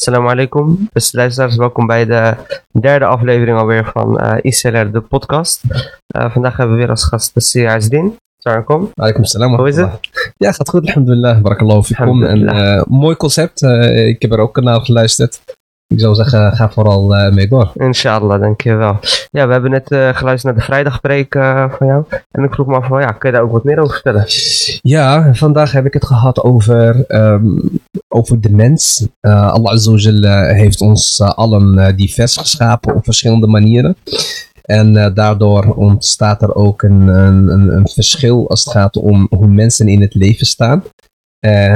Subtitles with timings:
[0.00, 1.56] Assalamu alaikum, beste luisteraars.
[1.56, 2.34] Welkom bij de
[2.80, 5.62] derde aflevering alweer van uh, ICLR, de podcast.
[6.16, 8.16] Uh, vandaag hebben we weer als gast de Azdin.
[8.42, 8.90] Welkom.
[8.94, 9.54] Alaikum salam.
[9.54, 9.90] Hoe is het?
[10.36, 11.40] Ja, gaat goed, alhamdulillah.
[11.40, 12.22] Barakallahu fikum.
[12.22, 13.62] Een uh, mooi concept.
[13.62, 15.40] ik heb er ook naar geluisterd.
[15.94, 17.72] Ik zou zeggen, ga vooral uh, mee door.
[17.74, 18.98] Inshallah, dankjewel.
[19.30, 22.04] Ja, we hebben net uh, geluisterd naar de vrijdagpreek uh, van jou.
[22.30, 24.24] En ik vroeg me af, van, ja, kun je daar ook wat meer over vertellen?
[24.82, 29.08] Ja, vandaag heb ik het gehad over, um, over de mens.
[29.20, 33.96] Allah Azzawajal heeft ons allen divers geschapen op verschillende manieren.
[34.62, 39.88] En daardoor ontstaat er ook een, een, een, verschil als het gaat om hoe mensen
[39.88, 40.82] in het leven staan.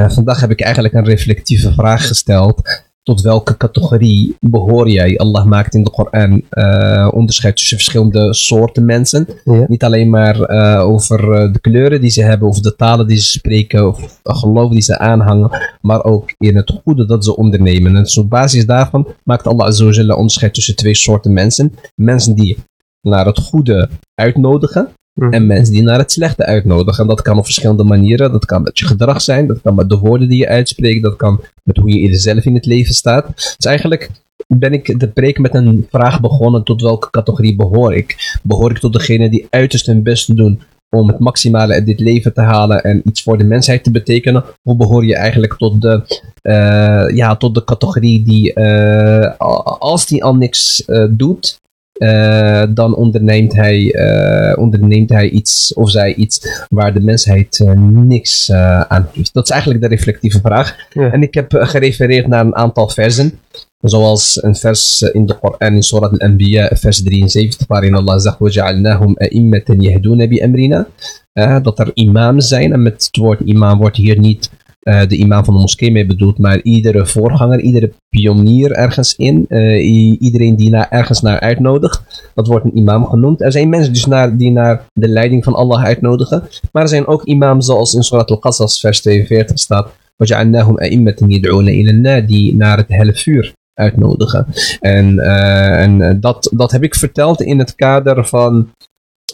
[0.09, 2.63] vandaag heb ik eigenlijk een reflectieve vraag gesteld
[3.05, 5.19] tot welke categorie behoor jij?
[5.19, 9.29] Allah maakt in de Koran uh, onderscheid tussen verschillende soorten mensen.
[9.67, 13.17] Niet alleen maar uh, over eh, de kleuren die ze hebben, of de talen die
[13.17, 17.97] ze spreken, of geloof die ze aanhangen, maar ook in het goede dat ze ondernemen.
[17.97, 21.75] En op basis daarvan maakt Allah een onderscheid tussen twee soorten mensen.
[21.95, 22.59] Mensen die
[23.01, 25.47] naar het goede uitnodigen en mhm.
[25.47, 27.03] mensen die naar het slechte uitnodigen.
[27.03, 28.33] En dat kan op verschillende manieren.
[28.33, 31.17] Dat kan met je gedrag zijn, dat kan met de woorden die je uitspreekt, dat
[31.17, 33.55] kan met hoe je zelf in het leven staat.
[33.57, 34.11] Dus eigenlijk
[34.47, 38.39] ben ik de preek met een vraag begonnen: tot welke categorie behoor ik?
[38.43, 40.63] Behoor ik tot degene die uiterst hun best doen
[40.97, 44.45] om het maximale uit dit leven te halen en iets voor de mensheid te betekenen?
[44.63, 46.03] Of behoor je eigenlijk tot de,
[46.43, 49.37] uh, ja, tot de categorie die, uh,
[49.79, 51.63] als die al niks uh, doet,
[52.00, 57.72] uh, dan onderneemt hij, uh, onderneemt hij iets of zij iets waar de mensheid uh,
[57.92, 58.52] niks
[58.88, 59.34] aan heeft.
[59.34, 60.76] Dat is eigenlijk de reflectieve vraag.
[60.94, 61.12] Ja.
[61.12, 63.40] En ik heb gerefereerd naar een aantal versen.
[63.80, 69.14] Zoals een vers in de Koran in Surah al-Anbiya, vers 73, waarin Allah zegt: وَجَعَلْنَاهُمْ
[69.18, 70.88] أَئِمَّةً يَهْدُونَ بِأَمْرِنَا.
[71.62, 74.50] Dat er imams zijn, en met het woord imam wordt hier niet
[74.84, 79.46] uh, de imam van de moskee mee bedoeld, maar iedere voorganger, iedere pionier ergens in,
[79.50, 83.42] uh, iedereen die naar, ergens naar uitnodigt, dat wordt een imam genoemd.
[83.42, 87.08] Er zijn mensen dus naar, die naar de leiding van Allah uitnodigen, maar er zijn
[87.08, 89.88] ook imams zoals in Surat al-Qasas vers 42 staat,
[90.18, 94.48] وَجَعَلْنَاهُمْ أَئِمَّةً يَدْعُونَ إِلَى النَّارِ die naar het helle vuur uitnodigen.
[94.80, 98.70] En, uh, en dat, dat heb ik verteld in het kader van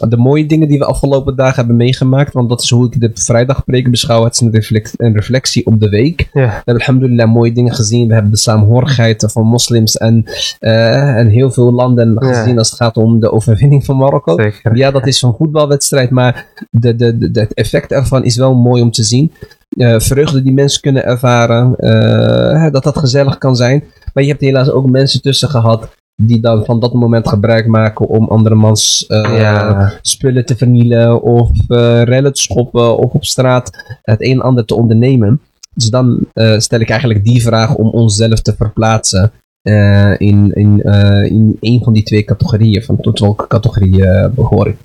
[0.09, 2.33] de mooie dingen die we afgelopen dagen hebben meegemaakt.
[2.33, 4.23] Want dat is hoe ik de vrijdagpreken beschouw.
[4.23, 6.29] Het is een, reflect, een reflectie op de week.
[6.33, 6.45] Ja.
[6.45, 8.07] We hebben alhamdulillah mooie dingen gezien.
[8.07, 10.23] We hebben de saamhorigheid van moslims en,
[10.59, 14.35] uh, en heel veel landen gezien als het gaat om de overwinning van Marokko.
[14.35, 14.75] Zeker.
[14.75, 16.09] Ja, dat is een voetbalwedstrijd.
[16.09, 19.31] Maar de, de, de, het effect ervan is wel mooi om te zien.
[19.69, 21.75] Uh, vreugde die mensen kunnen ervaren.
[21.77, 23.83] Uh, dat dat gezellig kan zijn.
[24.13, 25.89] Maar je hebt helaas ook mensen tussen gehad
[26.27, 32.03] die dan van dat moment gebruik maken om andermans uh, spullen te vernielen of uh,
[32.03, 35.41] rellen te schoppen of op straat het een en ander te ondernemen.
[35.73, 39.31] Dus dan uh, stel ik eigenlijk die vraag om onszelf te verplaatsen
[40.17, 40.81] in, in,
[41.23, 42.83] in een van die twee categorieën.
[42.83, 44.77] Van tot welke categorie behoor ik?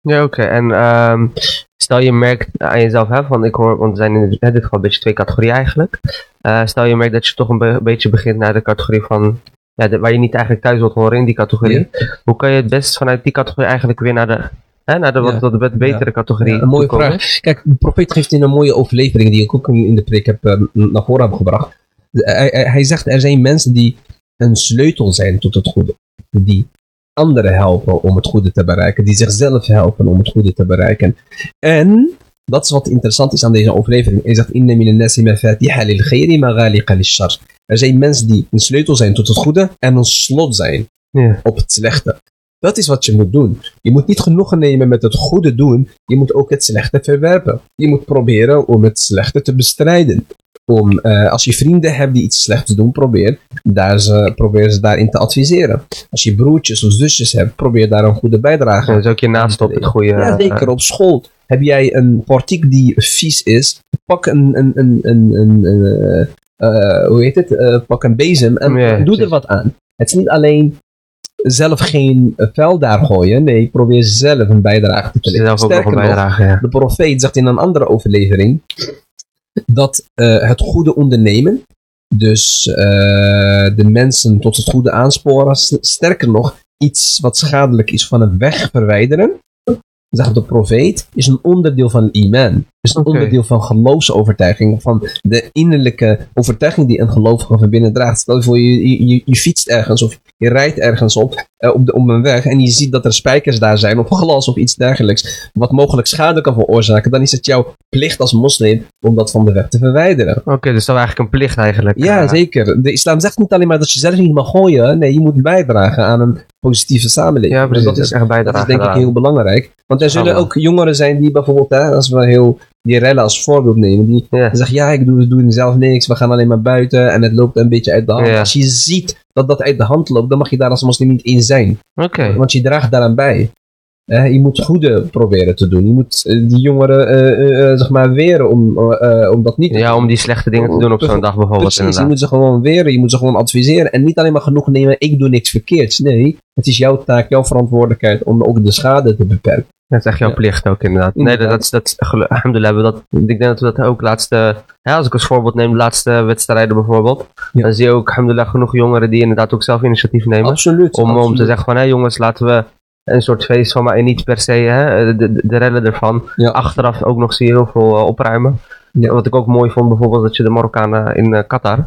[0.00, 0.42] Ja, oké.
[0.42, 1.32] En um,
[1.76, 4.70] stel je merkt aan jezelf, hè, van ik hoor, want er zijn in dit geval
[4.72, 6.00] een beetje twee categorieën eigenlijk.
[6.64, 9.38] stel je merkt dat je toch een be beetje begint naar de categorie van
[9.74, 11.88] ja, waar je niet eigenlijk thuis wilt horen in die categorie.
[12.24, 14.48] Hoe kan je het best vanuit die categorie eigenlijk weer naar de,
[14.84, 17.40] hè, naar de wat, wat betere categorie Een mooie vraag.
[17.40, 20.44] Kijk, de profeet geeft in een mooie overlevering die ik ook in de preek heb
[20.44, 21.78] uh, naar voren heb gebracht.
[22.10, 23.96] Hij, hij zegt er zijn mensen die
[24.36, 25.94] een sleutel zijn tot het goede.
[26.30, 26.68] Die
[27.12, 29.04] anderen helpen om het goede te bereiken.
[29.04, 31.16] Die zichzelf helpen om het goede te bereiken.
[31.58, 32.10] En
[32.50, 34.24] dat is wat interessant is aan deze overlevering.
[34.24, 37.38] Hij zegt, inna min nasi mafatiha lil khayri maghaliqa lil shar.
[37.66, 41.40] Er zijn mensen die een sleutel zijn tot het goede en een slot zijn ja.
[41.42, 42.16] op het slechte.
[42.58, 43.60] Dat is wat je moet doen.
[43.80, 45.88] Je moet niet genoegen nemen met het goede doen.
[46.04, 47.60] Je moet ook het slechte verwerpen.
[47.74, 50.26] Je moet proberen om het slechte te bestrijden.
[50.70, 54.80] Om, uh, als je vrienden hebt die iets slechts doen, probeer, daar ze, probeer ze
[54.80, 55.82] daarin te adviseren.
[56.10, 58.90] Als je broertjes of zusjes hebt, probeer daar een goede bijdrage.
[58.90, 60.08] Ja, dus ook je naast op het goede.
[60.08, 61.24] Ja, zeker op school.
[61.46, 67.06] Heb jij een portiek die vies is, pak een, een, een, een, een, een uh,
[67.06, 69.74] hoe heet het, uh, pak een bezem en doe er wat aan.
[69.96, 70.78] Het is niet alleen
[71.36, 73.44] zelf geen vuil daar gooien.
[73.44, 75.58] Nee, probeer zelf een bijdrage te leveren.
[75.58, 76.58] Sterker nog, ja.
[76.62, 78.60] de profeet zegt in een andere overlevering
[79.66, 81.62] dat uh, het goede ondernemen,
[82.14, 82.62] dus
[83.74, 88.70] de mensen tot het goede aansporen, sterker nog, iets wat schadelijk is van het weg
[88.70, 89.38] verwijderen,
[90.10, 92.64] zegt de profeet, is een onderdeel van iman.
[92.80, 94.82] Is een onderdeel van geloofsovertuiging.
[94.82, 98.18] Van de innerlijke overtuiging die een gelovige van binnen draagt.
[98.20, 101.86] Stel je voor, je, je, je- fietst ergens of je rijdt ergens op, eh, op,
[101.86, 102.44] de, op een weg.
[102.46, 105.50] En je ziet dat er spijkers daar zijn of glas of iets dergelijks.
[105.52, 107.10] Wat mogelijk schade kan veroorzaken.
[107.10, 110.42] Dan is het jouw plicht als moslim om dat van de weg te verwijderen.
[110.44, 111.98] Oké, dus dat is eigenlijk een plicht eigenlijk.
[112.04, 112.82] Ja, Eh, zeker.
[112.82, 114.98] De islam zegt niet alleen maar dat je zelf niet mag gooien.
[114.98, 117.54] Nee, je moet bijdragen aan een positieve samenleving.
[117.54, 117.86] Ja, En precies.
[117.86, 118.60] dat Dat is, echt dat bijdragen.
[118.60, 119.70] is denk ik heel belangrijk.
[119.90, 120.42] Want er zullen Allemaal.
[120.44, 124.26] ook jongeren zijn die bijvoorbeeld, hè, als we heel die rellen als voorbeeld nemen, die
[124.30, 124.54] Ja.
[124.54, 127.56] zeggen, ja, ik doe, doe zelf niks, we gaan alleen maar buiten en het loopt
[127.56, 128.26] een beetje uit de hand.
[128.38, 131.08] Als je ziet dat dat uit de hand loopt, dan mag je daar als moslim
[131.08, 131.78] niet in zijn.
[132.36, 133.50] Want je draagt daaraan bij.
[134.16, 135.86] Je moet het goede proberen te doen.
[135.86, 138.78] Je moet eh, die jongeren eh, eh, zeg maar weren om,
[139.32, 141.60] om dat niet te Ja, om die slechte dingen te doen op zo'n dag bijvoorbeeld
[141.60, 142.08] Precies, je inderdaad.
[142.08, 143.92] moet ze gewoon weren, je moet ze gewoon adviseren.
[143.92, 145.98] En niet alleen maar genoeg nemen, ik doe niks verkeerds.
[145.98, 149.66] Nee, het is jouw taak, jouw verantwoordelijkheid om ook de schade te beperken.
[149.86, 150.34] Dat is echt jouw Ja.
[150.34, 151.14] plicht ook inderdaad.
[151.14, 151.50] Nee, Inderdaad.
[151.60, 155.06] dat, dat is, dat hebben dat, ik denk dat we dat ook laatste, ja, als
[155.06, 157.62] ik als voorbeeld neem, de laatste wedstrijden bijvoorbeeld, Ja.
[157.62, 160.50] dan zie je ook alhamdulillah genoeg jongeren die inderdaad ook zelf initiatief nemen.
[160.50, 160.96] Absoluut.
[160.96, 162.64] om, om te zeggen van, hé jongens, laten we
[163.14, 166.22] een soort feest van, maar niet per se hè, de, de, de rellen ervan.
[166.36, 166.50] Ja.
[166.50, 168.58] Achteraf ook nog zie je heel veel eh, opruimen.
[168.92, 169.12] Ja.
[169.12, 171.84] Wat ik ook mooi vond bijvoorbeeld, dat je de Marokkanen in eh, Qatar,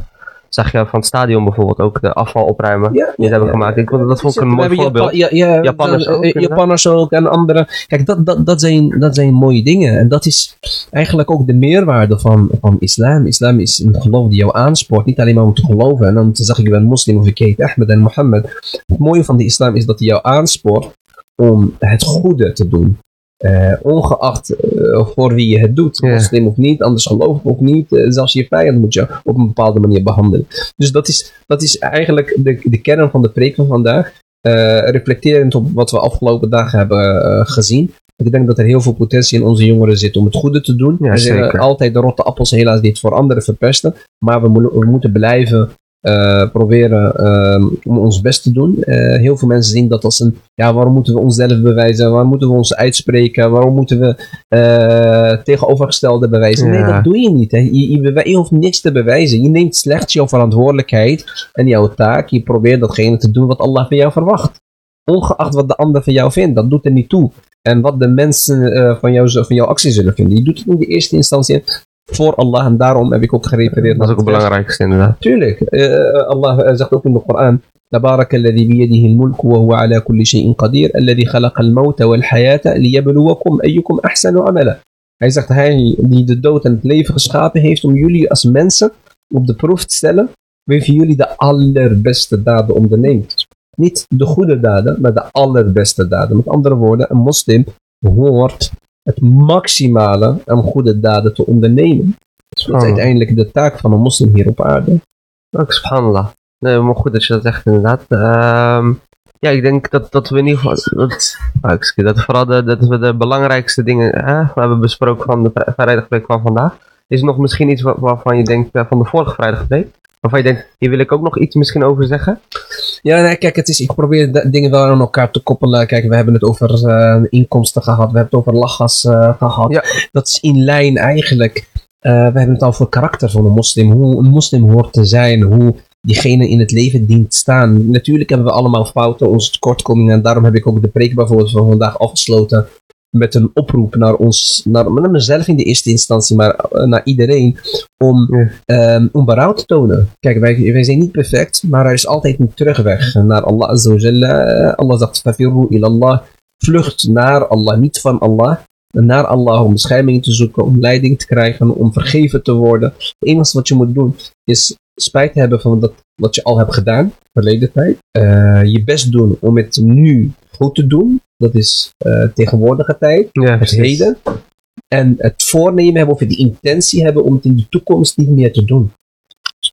[0.50, 2.94] zag je van het stadion bijvoorbeeld ook de afval opruimen.
[2.94, 3.78] Ja, Die hebben gemaakt.
[3.78, 5.16] Ik, vond- dat vond ik een mooi voorbeeld.
[5.16, 6.42] Japa- ja, ja, Japanners dan, ook, eh.
[6.42, 7.68] Japanners ook en andere.
[7.88, 9.98] Kijk, dat, dat, dat, zijn, dat zijn mooie dingen.
[10.00, 10.58] En dat is
[10.92, 13.26] eigenlijk ook de meerwaarde van, van islam.
[13.26, 15.06] Islam is een geloof die jou aanspoort.
[15.06, 17.38] Niet alleen maar om te geloven en om te zeggen ik ben moslim of ik
[17.38, 18.44] heet Ahmed en Mohammed.
[18.88, 20.88] Het mooie van de islam is dat hij jou aanspoort
[21.42, 22.98] om het goede te doen.
[23.38, 25.98] Eh, ongeacht eh, voor wie je het doet.
[25.98, 26.14] Ja.
[26.14, 27.92] Moslim of niet, anders gelovig of niet.
[27.92, 30.48] eh, zelfs je vijand moet je op een bepaalde manier behandelen.
[30.76, 34.14] Dus dat is, dat is eigenlijk de, de kern van de preek van vandaag.
[34.86, 37.92] Reflecterend op wat we afgelopen dagen hebben gezien.
[38.24, 40.76] Ik denk dat er heel veel potentie in onze jongeren zit om het goede te
[40.76, 40.98] doen.
[41.00, 43.96] Ja, er zijn altijd de rotte appels helaas die het voor anderen verpesten.
[44.26, 45.70] Maar we, mo- we moeten blijven
[46.04, 48.82] eh, proberen eh, om ons best te doen.
[48.82, 52.12] Eh, heel veel mensen zien dat als een, ja, waarom moeten we onszelf bewijzen?
[52.12, 53.52] Waarom moeten we ons uitspreken?
[53.52, 54.16] Waarom moeten we
[54.48, 56.70] eh, tegenovergestelde bewijzen?
[56.70, 57.52] Nee, dat doe je niet.
[57.52, 57.58] Hè.
[57.58, 59.42] Je, je, bewe- je hoeft niks te bewijzen.
[59.42, 62.30] Je neemt slechts jouw verantwoordelijkheid en jouw taak.
[62.30, 64.62] Je probeert datgene te doen wat Allah van jou verwacht.
[65.12, 67.32] Ongeacht wat de ander van jou vindt, dat doet er niet toe.
[67.62, 70.38] En wat de mensen van, jou, van jouw actie zullen vinden.
[70.38, 71.64] Je doet het in de eerste instantie
[72.11, 72.67] voor Allah.
[72.67, 74.49] En daarom heb ik ook gerefereerd Dat is ook het naar het vers.
[74.49, 75.21] belangrijkste inderdaad.
[75.21, 75.61] Tuurlijk.
[75.61, 77.61] eh, Allah eh, zegt ook in de Koran.
[77.91, 83.99] تبارك الذي بيده الملك وهو على كل شيء قدير الذي خلق الموت والحياة ليبلوكم أيكم
[84.05, 84.79] أحسن عملا.
[85.17, 88.93] Hij zegt hij die de dood en het leven geschapen heeft om jullie als mensen
[89.35, 90.29] op de proef te stellen
[90.63, 93.47] wie van jullie de allerbeste daden onderneemt.
[93.77, 96.37] Niet de goede daden, maar de allerbeste daden.
[96.37, 97.65] Met andere woorden, een moslim
[98.07, 98.71] hoort
[99.04, 102.18] het maximale aan goede daden te ondernemen.
[102.50, 105.00] Dat is uiteindelijk de taak van een moslim hier op aarde.
[105.58, 106.28] Ook subhanallah.
[106.60, 108.06] Nee, maar goed dat je dat zegt inderdaad.
[108.08, 108.94] Ehm,
[109.40, 112.64] ja, ik denk dat, dat we in ieder geval, dat, ah, excuse, dat vooral de,
[112.64, 114.12] dat we de belangrijkste dingen
[114.54, 116.78] we hebben besproken van de vri- vrijdagpreek van vandaag.
[117.08, 119.88] Is er nog misschien iets wa- waarvan je denkt eh, van de vorige vrijdagpreek?
[120.20, 122.40] Waarvan je denkt, hier wil ik ook nog iets misschien over zeggen?
[123.02, 125.88] Ja, nee, kijk, het is, ik probeer dingen wel aan elkaar te koppelen.
[125.88, 129.72] Kijk, we hebben het over eh, inkomsten gehad, we hebben het over lachgas eh, gehad.
[129.72, 129.84] Ja.
[130.12, 131.68] Dat is in lijn eigenlijk.
[132.00, 135.42] we hebben het al voor karakter van een moslim, hoe een moslim hoort te zijn,
[135.42, 137.92] hoe diegene in het leven dient staan.
[137.92, 140.14] Natuurlijk hebben we allemaal fouten, onze tekortkomingen.
[140.14, 142.68] En daarom heb ik ook de preek bijvoorbeeld van vandaag afgesloten
[143.18, 147.02] met een oproep naar ons, naar, naar mezelf in de eerste instantie, maar eh, naar
[147.04, 147.58] iedereen,
[148.04, 148.50] om, Ja.
[148.66, 150.10] ehm, om berouw te tonen.
[150.20, 153.90] Kijk, wij, wij zijn niet perfect, maar er is altijd een terugweg naar Allah Azza
[153.90, 154.44] wa Jalla.
[154.46, 156.20] Eh, Allah zegt, fafirru ilallah,
[156.66, 158.58] vlucht naar Allah, niet van Allah.
[158.98, 162.94] Naar Allah om bescherming te zoeken, om leiding te krijgen, om vergeven te worden.
[162.98, 166.74] Het enige wat je moet doen is spijt hebben van dat, wat je al hebt
[166.74, 167.98] gedaan, verleden tijd.
[168.12, 171.22] Eh, je best doen om het nu goed te doen.
[171.38, 174.18] Dat is eh, tegenwoordige tijd, Ja, het heden.
[174.88, 178.54] En het voornemen hebben of de intentie hebben om het in de toekomst niet meer
[178.54, 178.92] te doen.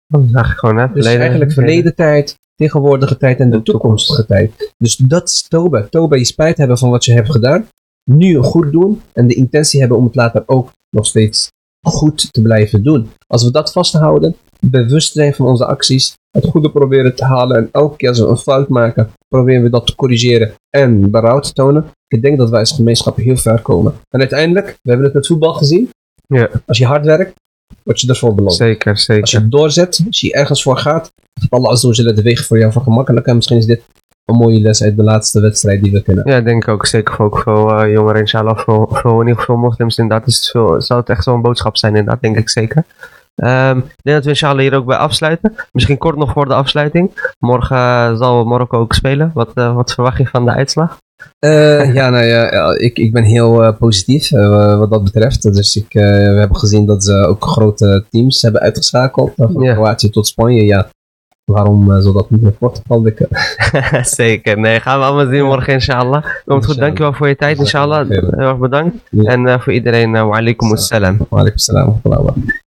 [0.07, 0.93] Dat is eigenlijk gewoon, hè?
[0.93, 4.73] Dus eigenlijk verleden tijd, tegenwoordige tijd en de De toekomstige tijd.
[4.79, 5.87] Dus dat is toba.
[5.91, 7.69] Toba, je spijt hebben van wat je hebt gedaan.
[8.11, 11.49] Nu goed doen en de intentie hebben om het later ook nog steeds
[11.89, 13.11] goed te blijven doen.
[13.27, 17.69] Als we dat vasthouden, bewust zijn van onze acties, het goede proberen te halen en
[17.73, 21.52] elke keer als we een fout maken, proberen we dat te corrigeren en berouw te
[21.52, 21.85] tonen.
[22.09, 23.95] Ik denk dat wij als gemeenschap heel ver komen.
[24.09, 25.90] En uiteindelijk, we hebben het met voetbal gezien.
[26.26, 26.49] Ja.
[26.67, 27.33] Als je hard werkt,
[27.83, 28.55] word je ervoor beloond.
[28.55, 29.23] Zeker, zeker.
[29.23, 31.12] Als je doorzet, als je ergens voor gaat,
[31.49, 33.31] Allah Jalla de wegen voor jou vergemakkelijken.
[33.31, 33.83] En misschien is dit
[34.25, 36.31] een mooie les uit de laatste wedstrijd die we kennen.
[36.31, 36.87] Ja, denk ik ook.
[36.87, 38.59] Zeker voor ook veel eh, jongeren, inshallah.
[38.59, 40.26] Voor, voor in ieder geval moslims, inderdaad.
[40.26, 42.85] Is het veel, zou het echt zo'n boodschap zijn, inderdaad, denk ik zeker.
[43.40, 45.54] Ehm, ik denk dat we inshallah hier ook bij afsluiten.
[45.73, 47.32] Misschien kort nog voor de afsluiting.
[47.38, 49.30] Morgen eh, zal Marokko ook spelen.
[49.35, 50.99] Wat, eh, wat verwacht je van de uitslag?
[51.38, 54.30] Eh, ja, nou ja, ja, ik, ik ben heel positief
[54.78, 55.42] wat dat betreft.
[55.42, 56.00] Dus ik, we
[56.38, 59.32] hebben gezien dat ze ook grote teams hebben uitgeschakeld.
[59.37, 59.73] Van Ja.
[59.73, 60.88] Kroatië tot Spanje, ja.
[61.44, 63.28] Waarom zou dat niet in Portugal lukken?
[64.20, 64.59] zeker.
[64.59, 66.25] Nee, gaan we allemaal zien morgen, inshallah.
[66.44, 68.09] Komt goed, dankjewel voor je tijd, inshallah.
[68.09, 68.97] Heel erg bedankt.
[69.11, 69.23] Ja.
[69.30, 71.16] En voor iedereen, wa alaikum assalam.
[71.28, 72.59] Wa alaikum salam wa rahmatullah.